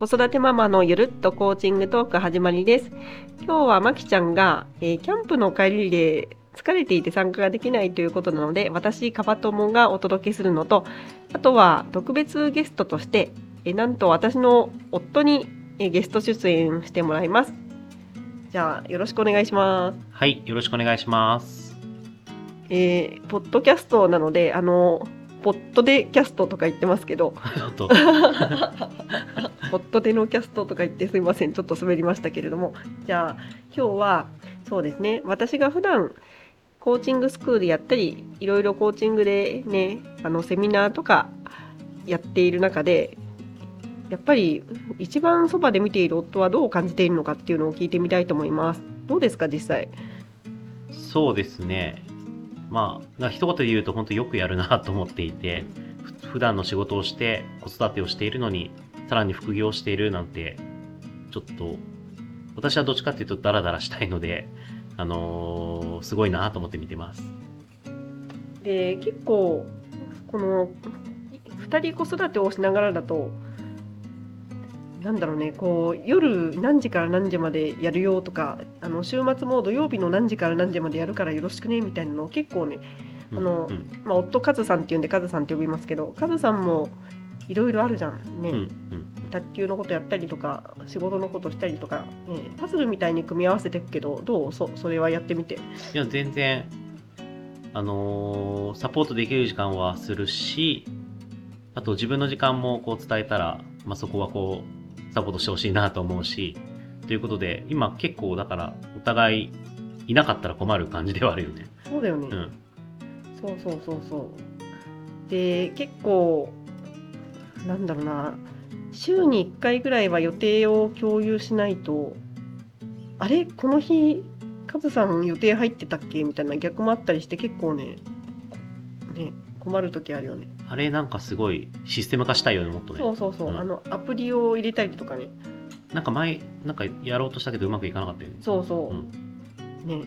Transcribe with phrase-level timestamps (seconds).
[0.00, 2.90] 子育てママのゆるっとコーチングトーク始まりです。
[3.42, 10.86] 今日はまきちゃんが、えーキャンプの帰りで疲れていて参加ができないということなので、私、カバ友がお届けするのと、
[11.34, 13.30] あとは特別ゲストとして、
[13.66, 15.46] えーなんと私の夫に、
[15.78, 17.52] えーゲスト出演してもらいます。
[18.52, 19.98] じゃあ、よろしくお願いします。
[20.12, 21.76] はい、よろしくお願いします。
[22.70, 25.06] えーポッドキャストなので、あの、
[25.42, 27.34] ポッドでキャストとか言ってますけど、
[29.70, 31.52] ちょっと、ポットでのキャストとか言ってすいません。
[31.52, 32.74] ちょっと滑りましたけれども。
[33.06, 33.36] じゃあ、
[33.74, 34.26] 今日は、
[34.68, 35.22] そうですね。
[35.24, 36.12] 私が普段、
[36.80, 41.28] コーチングスクールやったり、いろいろコーチングでね、あの、セミナーとか
[42.06, 43.16] やっている中で、
[44.08, 44.64] やっぱり
[44.98, 48.82] 一番そばで見ている夫はどう感じているのかっていうのを聞いてみたいと思います。
[49.06, 49.88] どうですか、実際？
[50.90, 52.02] そうですね。
[52.70, 55.64] まあ、な一言で言うと本当よくやるなと思っていて、
[56.32, 58.70] 普段の仕事をして子育てをしているのに、
[59.10, 60.56] さらに副業をしているなんて、
[61.32, 61.74] ちょっと、
[62.54, 64.46] 私はどっちかっていうとダラダラしたいので、
[64.96, 67.20] あのーすごいなと思って見てます。
[68.62, 69.66] で結構
[70.28, 70.70] この
[71.68, 73.30] 2人子育てをしながらだと
[75.02, 82.78] なんだろうねこう夜何時から何時までやるよとかあの週末も土曜日の何時から何時までやるからよろしくねみたいなのを結構ね、
[83.32, 86.90] うんあのうん、まあ、夫カズさんっていうんでカズさんって呼びますけどカズさんも
[87.50, 88.70] いろいろあるじゃんね、うん、うん。
[89.30, 94.52] 卓球のことやったりとか仕事のことしたりとか、ね、パズルみたいに組み合わせていくけどどう？
[94.52, 95.56] そそれはやってみて。
[95.56, 95.58] い
[95.96, 96.64] や、全然、
[97.74, 100.84] あのーサポートできる時間はするし、
[101.74, 104.62] あと自分の時間もこう伝えたら、まあ、そこはこ
[105.10, 106.56] う、サポートしてほしいなと思うし、
[107.08, 109.52] ということで、今結構だから、お互い
[110.06, 111.66] いなかったら困る感じではあるよね。
[111.84, 112.52] そうだよね、うん。
[113.40, 114.30] そうそうそうそ
[115.26, 115.30] う。
[115.30, 116.52] で、結構、
[117.66, 118.34] なんだろうな、
[118.92, 122.16] 週に1回ぐらいは予定を共有しないと、
[123.18, 124.22] あれ、この日、
[124.66, 126.24] カズさん予定入ってたっけ？
[126.24, 127.96] みたいな逆もあったりして、結構ね、
[129.14, 130.48] ね、困る時あるよね。
[130.68, 133.00] あれなんかすごいシステム化したいよね、もっとね。
[133.00, 135.28] そうそうそう、うんあの、アプリを入れたりとかね。
[135.92, 138.36] なんか前、なんかやろうとしたけどうまくいかなかったよね。
[138.40, 138.98] そうそうう。
[138.98, 139.10] ん。
[139.86, 140.02] ね、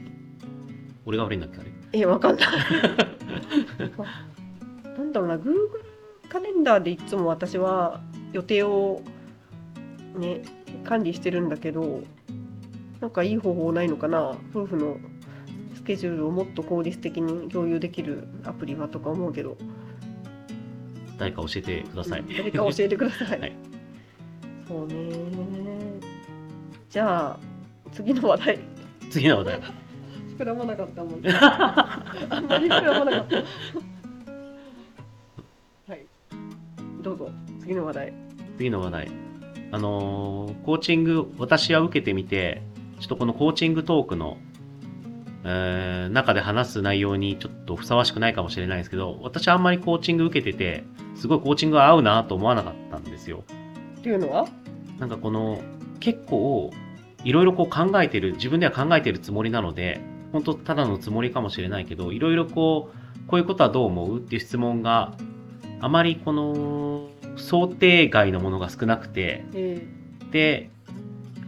[1.05, 1.69] 俺が悪いんだっけ、あれ？
[1.99, 2.47] え、わかんない。
[4.97, 5.53] なんだろうな、Google
[6.33, 8.01] カレンダーでいつも私は
[8.31, 9.03] 予定を
[10.17, 10.41] ね、
[10.83, 12.01] 管理してるんだけど、
[12.99, 14.97] なんかいい方法ないのかな、夫婦の
[15.75, 19.57] スケジュールをもっと効率的に共有できるアプリはとか思うけど、
[21.19, 22.25] 誰か教えてください。
[22.35, 23.39] 誰か教えてください。
[23.39, 23.55] はい
[24.67, 24.95] そうね。
[26.89, 27.39] じゃあ、
[27.91, 28.59] 次の話題。
[29.11, 29.59] 次の話題。
[30.39, 31.29] 膨らまなかったもんね。
[31.31, 33.92] あんまり膨らまなかった。
[37.13, 37.31] どうぞ、
[37.61, 38.13] 次の話題。
[38.57, 39.11] 次の話題。
[39.71, 42.63] あのーコーチング、私は受けてみて、
[42.99, 44.37] ちょっとこのコーチングトークの、
[45.43, 50.83] えー中で話す内容にちょっとふさわしくないかもしれないですけど、私はあんまりコーチング受けてて、
[51.15, 53.43] すごいコーチングが合うなと思わなかったんですよ。
[53.99, 54.47] っていうのは？
[54.99, 55.61] なんかこの、
[55.99, 56.71] 結構、
[57.23, 60.01] いろいろこう考えてる、自分では考えてるつもりなので、
[60.31, 64.17] 本当ただのつもりかもしれないけど、いろいろこう、こういうことはどう思う？
[64.17, 65.13] っていう質問が
[65.83, 69.85] あまりこの想定外のものが少なくて、え
[70.31, 70.69] で、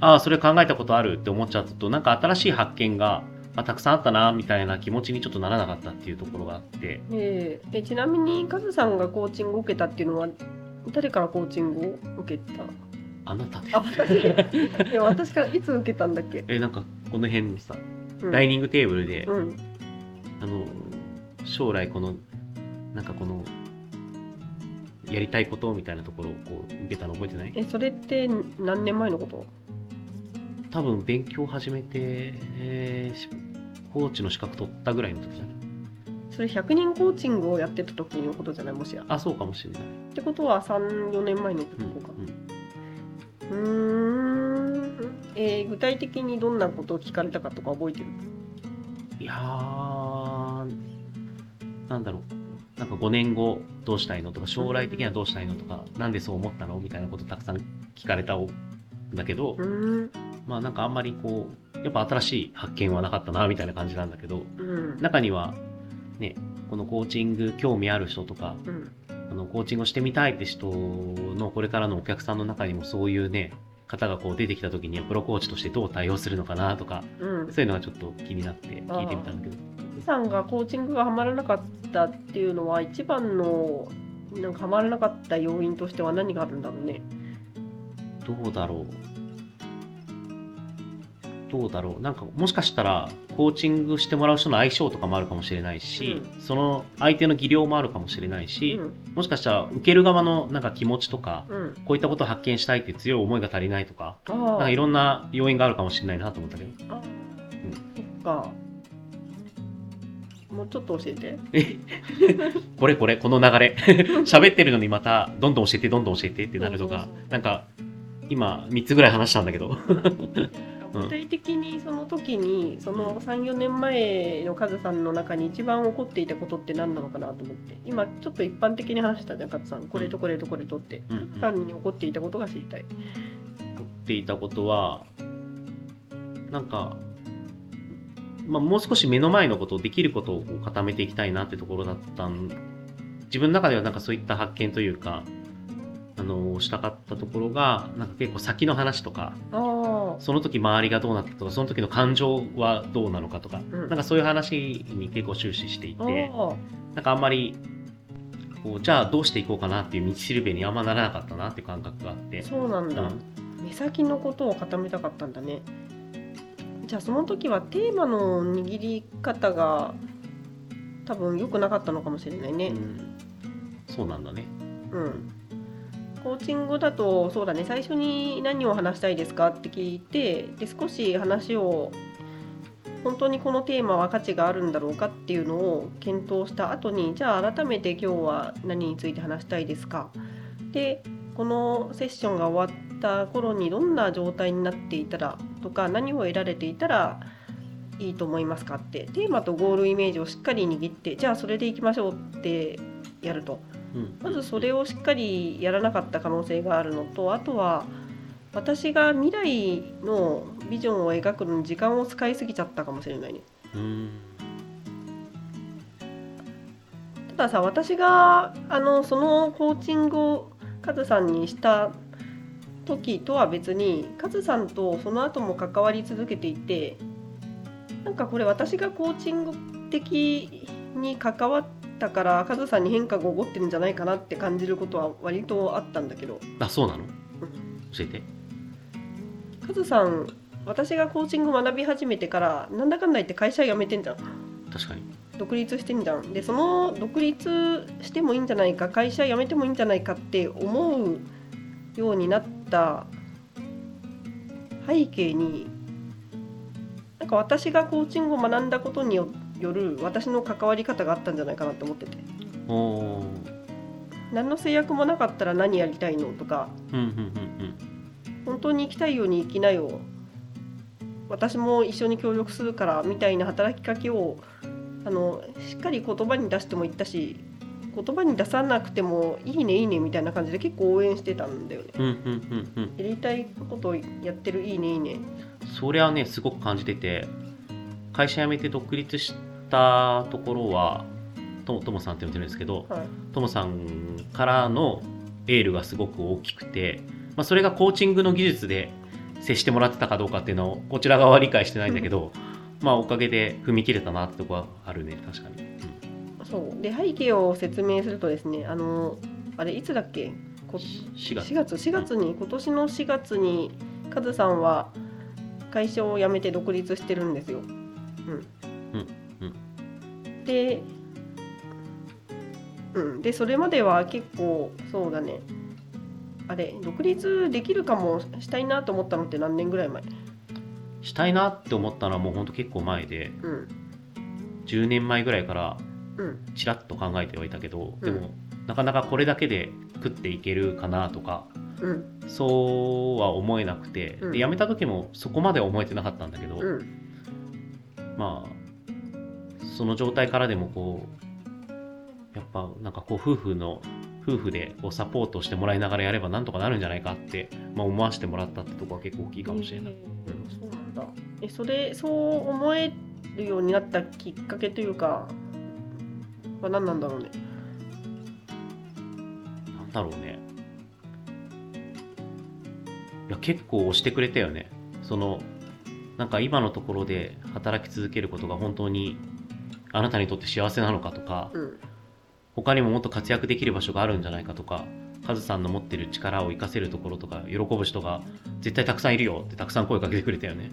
[0.02, 3.24] ああ、それ考えたことあるって思っちゃうと、なんか新しい発見が、
[3.56, 7.62] まあ、たくさんあったな、みたいな気持ちにちょっとならなかったっていうところがあって、ーえ。
[7.66, 10.28] ーでちなみにカズさんがコーチングを受けたっていうのは
[10.92, 12.64] 誰からコーチングを受けた？
[13.24, 13.62] あなた。
[13.62, 14.92] であ私。
[14.92, 17.74] いや私からいつ受けたんだっけ、え、なんかこの辺のさ、
[18.22, 19.56] うん、ダイニングテーブルで、うん。
[20.42, 20.66] あの、
[21.46, 22.16] 将来この、
[22.94, 23.46] なんかこの、
[25.16, 27.54] やりたいことみたいなところをこう受けたの覚えてない？
[27.56, 28.28] えそれって
[28.60, 29.46] 何年前のこと？
[30.72, 33.30] 多分勉強始めて、えーし
[33.94, 35.56] コーチの資格取ったぐらいの時じゃない？
[36.32, 38.74] それ100人コーチングをやってた時のことじゃない？
[38.74, 39.06] もしや。
[39.08, 39.82] あ、そうかもしれない。
[39.84, 42.10] ってことは34年前のことうんか
[43.52, 43.58] うん。
[43.58, 48.06] うーん、えー具体的にどんなことを聞かれたかとか覚えてる？
[49.22, 50.76] いやー、
[51.88, 52.20] なんだろ
[52.76, 52.80] う。
[52.80, 57.58] なんか5年後どうしたいのとか、将来的にはどうしたいのとか、なんでそう思ったのみたいなことたくさん
[57.96, 58.48] 聞かれたん
[59.14, 60.12] だけどう、ーん。
[60.48, 65.02] まあなんかあんまりこう、やっぱ新しい発見はなかったな、みたいな感じなんだけど、うん。
[65.02, 65.54] 中には、
[66.20, 66.36] ね、
[66.70, 68.92] このコーチング興味ある人とか、うん。
[69.32, 73.54] あのコーチングをしてみたいって人のこれからのお客さんの中にもそういうね、
[73.88, 77.54] 方がこう出てきた時にはプロコーチとしてどう対応するのかなとか、うん。
[77.54, 79.85] そういうのがちょっと気になって聞いてみたんだけど。
[80.02, 81.62] さんがコーチングがハマらなかっ
[81.92, 83.88] たっていうのは一番の
[84.34, 87.02] なんかハマらなかった要因としては何があるんだろうね。
[88.26, 89.16] どうだろう。
[91.52, 92.02] どうだろう。
[92.02, 106.96] なんか、もしかしたら、コーチングしてもらう人の相性とかもあるかもしれないし、うその相手の技量もあるかもしれないし、うんもしかしたら受ける側のなんか気持ちとか、うんこういったことを発見したいっていう強い思いが足りないとか、なんかいろんな要因があるかもしれないなと思ったけど。
[106.96, 107.02] あ
[107.96, 108.52] そっか
[110.56, 111.38] もうちょっと教えて。
[111.54, 111.78] え？
[112.80, 113.76] これこれ、この流れ。
[114.26, 117.66] 喋ってるのにまた、どんどん教えて、どんどん教えてってなるとかそうなんか、
[118.30, 119.70] 今、3つぐらい話したんだけど。
[119.70, 119.72] う
[120.44, 120.50] ん
[120.94, 127.78] 具体的にその時にその34年前のカズさんの中に一番起こっていたことって何なのかなと思って。
[127.84, 129.88] 今ちょっと一般的に話したじゃんカズさん。
[129.90, 131.02] これとこれとこれとって。
[131.10, 131.28] うんうん。
[131.28, 132.86] カズさんに起こっていたことが知りたい。
[134.06, 135.04] っていたことは、
[136.52, 136.96] なんか、
[138.48, 142.50] まあ、もう少し目の前のことをできることを固めていきたいなってところだったん
[143.26, 145.24] 自分の中ではなんかそういった発見というか、
[146.18, 153.90] あの、したかったところが、なんか結構先の話とか、あその時周りがどうなったとか、その時の感情はどうなのかとか、うん。
[153.90, 156.32] なんかそういう話に結構終始していあて、
[156.94, 157.56] なんかあんまり、
[158.64, 162.42] こう、じゃあどうしていこうかなっていう道しるべにあんまならなかったなっていう感覚があって。
[162.44, 163.66] そうなんだ、うん。
[163.66, 165.62] 目先のことを固めたかったんだね
[166.86, 169.94] じゃあその時はテーマの握り方が
[171.06, 172.68] 多分良くなかったのかもしれないね。
[172.68, 173.16] うん。
[173.88, 174.46] そうなんだね。
[174.92, 175.32] うん、
[176.24, 177.64] コーチングだとそうだね。
[177.66, 181.92] 最初に何を話したいですかって聞いてで少し話を
[183.04, 190.10] 本当にこのテーマは価値があるんだろうかっていうのを検討した後にじゃあ改めて今日は何について話したいですか。
[190.72, 191.04] で
[191.36, 197.20] このセッションが終わった頃にどんな状態になっていたらとか何を得られていたら
[198.00, 202.80] いいと思いますかってテーマとゴールイメージをしっかり握ってじゃあそれでいきましょうって
[203.22, 203.60] やると。
[203.94, 204.18] うん。
[204.22, 207.86] まずそれをしっかりやらなかった可能性があるのとあとは
[208.54, 213.42] 私が未来のビジョンを描くのに時間を使いすぎちゃったかもしれないね。
[213.76, 214.10] うん。
[217.38, 220.52] たださ私があのそのコーチングを
[220.82, 221.92] カズさんにした
[222.86, 226.98] 時とは別にカズさんとその後も関わり続けていて
[228.04, 229.52] なんかこれ私がコーチング
[229.90, 231.66] 的に関わっ
[232.00, 236.40] たからカズさんに変化が起こってるんじゃないかなって感じることは割とあったんだけど。
[236.60, 237.04] あ、そうなの？
[237.92, 238.22] 教えて。
[239.66, 240.28] カズさん
[240.66, 244.18] 私がコーチング学び始めてからなんだかんだ言って会社辞めてんじゃん。
[244.72, 245.02] 確かに。
[245.38, 246.34] 独立してんじゃん。
[246.34, 251.20] でその独立してもいいんじゃないか会社辞めてもいいんじゃないかって思う
[251.96, 253.06] ようになった
[254.88, 255.68] 背景に
[257.20, 259.30] なんか私がコーチングを学んだことによ
[259.60, 262.18] る私の関わり方があったんじゃないかなって思ってて。
[264.34, 266.68] 何の制約もなかったら何やりたいのとか。
[266.92, 267.56] うんうんうん
[268.46, 270.00] 本当に生きたいように生きなよ。
[271.30, 274.38] 私も一緒に協力するからみたいな働きかけを
[275.04, 277.38] あのしっかり言葉に出しても言ったし
[277.96, 281.88] 言葉に出さなくてもいいねいいねみたいな感じで結構応援してたんだよね。
[281.98, 282.04] うん。
[282.04, 282.84] うんうんうん。
[282.84, 283.06] うん。
[283.06, 285.20] やりたいことをやってるいいねいいね。
[285.80, 287.28] それはね、すごく感じてて、
[288.14, 289.34] 会社辞めて独立し
[289.70, 291.06] たところは、
[291.66, 293.34] ともともさんって呼んでるんですけど、はい。
[293.34, 295.02] ともさんからの
[295.48, 297.02] エールがすごく大きくて、
[297.36, 298.92] まあ、それがコーチングの技術で
[299.42, 302.32] 接してもらってたかどうかっていうのをこちら側は理解してないんだけど、
[302.82, 305.56] まあおかげで踏み切れたなってとこはあるね確かに、
[306.50, 306.82] そう。
[306.82, 309.18] で背景を説明するとですねあの
[309.58, 310.32] あれいつだっけ？
[310.68, 311.52] こ4月。
[311.52, 311.76] 4月。
[311.76, 313.72] 4月に今年の4月に
[314.10, 314.92] カズさんは
[315.72, 317.60] 会社を辞めて独立してるんですよ。
[317.60, 318.46] うん。
[318.94, 319.08] うん
[320.46, 320.82] で,、
[322.94, 325.40] うん、でそれまでは結構そうだね。
[326.48, 330.04] あれ独立できるかもしたいなと思ったのって何年ぐらい前？
[331.02, 333.32] したいなって思ったのはもうほんと結構前で。
[333.42, 333.68] うん。
[334.68, 335.85] 10年前ぐらいからうん
[336.56, 338.14] ちらっと考えてはいたけど、うん。
[338.14, 338.32] でも
[338.68, 341.48] なかなかこれだけで食っていけるかなとか
[341.82, 342.20] うん。
[342.28, 344.32] そうは思えなくて、うん。
[344.32, 348.16] で辞めた時もそこまでは思えてなかったんだけど、うん。
[348.18, 353.82] まあその状態からでもこうやっぱなんかこう夫婦の
[354.28, 359.94] 夫婦でこうサポートしてもらいながらやればなんとかなるんじゃないかって、まあ、思わせてもらったってとこは結構大きいかもしれない。
[359.94, 360.06] えー
[360.60, 361.08] そうなんだ。
[361.42, 362.94] えそれそう思え
[363.36, 365.28] るようになったきっかけというか
[366.66, 367.30] は何なんだろうね。
[369.78, 370.40] なんだろうね。
[373.28, 374.70] いや結構押してくれたよね。
[375.02, 375.40] その
[376.18, 379.18] なんか今のところで働き続けることが本当に
[379.92, 381.80] あなたにとって幸せなのかとかうん。
[382.56, 384.86] 他にももっと活躍できる場所があるんじゃないかとか
[385.28, 388.22] カズさんの持ってる力を活かせるところとか喜ぶ人が
[388.62, 390.72] 絶対たくさんいるよってたくさん声かけてくれたよね。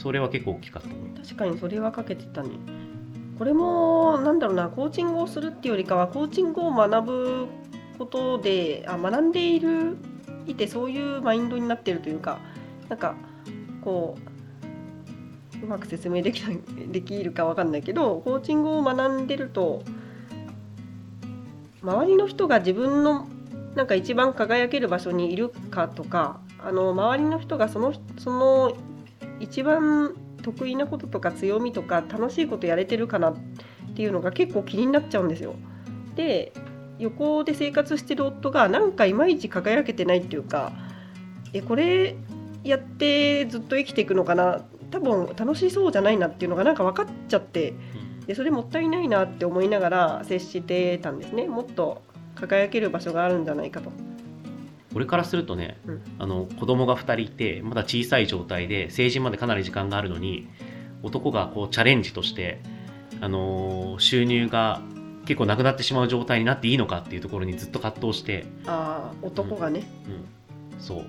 [0.00, 1.22] それは結構大きかった。
[1.22, 2.50] 確かにそれはかけてたね
[3.38, 7.46] これもなんだろうなコーチングをするっていうよりかはコーチングを学ぶ
[7.96, 9.96] ことであ学んでいる
[10.46, 12.40] いてそういうマインドになってるというか
[12.88, 13.14] なんか
[13.82, 14.16] こ
[15.62, 16.58] ううまく説明できない
[16.90, 19.82] できるかわかんないけどコーチングを学んでると
[21.82, 23.28] 周りの人が自分の
[23.74, 28.76] なんか一番輝ける場所にいるかとかあの周りの人がそのその
[29.40, 30.14] 一番
[30.52, 33.36] 得意なこととか強みとか楽しいことやれてるかなっ
[33.94, 35.54] ていうのが結構気になっちゃうんですよ。
[36.16, 36.52] で
[36.98, 40.72] 横で生活してる夫がなんかいまいち輝けてないっていうか
[41.52, 42.16] えこれ
[42.64, 44.64] やってずっと生きていくのかな？
[44.90, 47.74] 多分楽しそうじゃないなっていうのがなんか分かっちゃって
[48.26, 52.02] でそれもったいないなって思いながら接してたんですねもっと
[52.34, 53.90] 輝ける場所があるんじゃないかと。
[54.94, 56.02] 俺からするとね、うん。
[56.18, 60.48] あの子供が2人いてまだ小さい状態で成人までかなり時間があるのに
[61.02, 62.60] 男がこうチャレンジとして、
[63.20, 64.80] あのー収入が
[65.26, 69.82] 結構なくなってしまう状態になっていいのかっていうところにずっと葛藤して、ああ男がね、
[70.72, 71.06] うん、そう。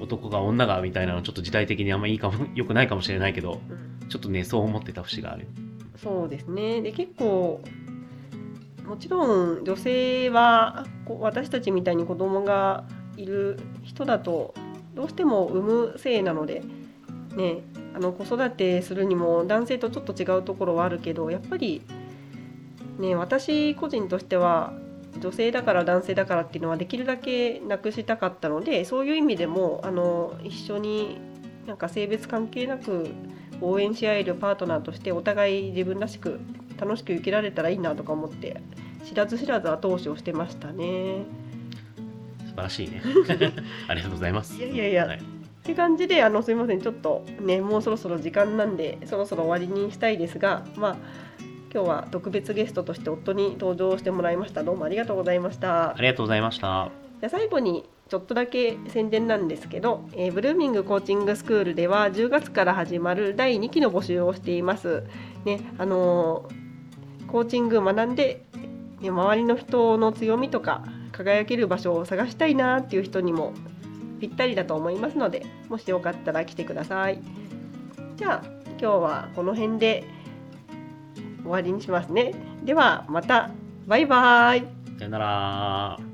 [0.00, 3.60] 男が女がみたいなのちょっと時代的にあんまいいかも良くないかもしれないけど
[4.02, 4.08] うん。
[4.08, 5.46] ちょっとねそう思ってた節がある。
[5.96, 6.82] そうですね。
[6.82, 7.60] で結構
[8.86, 9.24] もちろ
[9.60, 12.84] ん女性はこう私たちみたいに子供が
[13.16, 14.54] いる人だと
[14.94, 16.62] どうしても産むせいなので、
[17.36, 17.62] ね、
[17.94, 21.82] あの子育てするにも男性とちょっと違うところはあるけどやっぱり、
[22.98, 24.72] ね、私個人としては
[25.20, 31.18] 女性だから男性だからっていうのはできるだけなくしたかったのでそういう意味でもあの一緒に
[31.66, 33.08] なんか性別関係なく
[33.60, 36.40] 応援し合えるパートナーとしてお互い自分らしく
[36.78, 38.60] 楽しく生きられたらいいなとか思って
[39.04, 41.43] 知らず知らず後押しをしてましたね。
[42.54, 43.02] 素晴らしいね。
[43.88, 44.56] ありがとうございます。
[44.56, 45.06] いやいやいや。
[45.06, 45.16] はい。
[45.16, 45.20] っ
[45.62, 46.80] て感じであのすいません。
[46.80, 50.96] ちょっとねもうそろそろ時間なんでそろそろ終わりにしたいですがまあ
[51.72, 54.62] 今日は特別ゲストとして夫に登場してもらいました。
[54.62, 55.96] どうもありがとうございました。
[55.96, 56.90] ありがとうございました。
[57.20, 65.02] じゃあ最後にちょっとだけ宣伝なんですけど、えーブルーミングコーチングスクールでは10月から始まる第2期の募集をしています。
[65.44, 66.64] ね、あのー
[67.26, 68.44] コーチング学んで、
[69.00, 70.84] ね、周りの人の強みとか
[71.14, 73.52] 輝ける場所を探したいなっていう人にも
[74.20, 77.20] ぴったりだと思いますので、もしよかったら来てください。
[78.16, 78.46] じゃあ
[78.80, 80.04] 今日はこの辺で
[81.42, 82.34] 終わりにしますね。
[82.64, 83.50] ではまた
[83.86, 84.64] バイバイ。
[84.98, 86.13] さよなら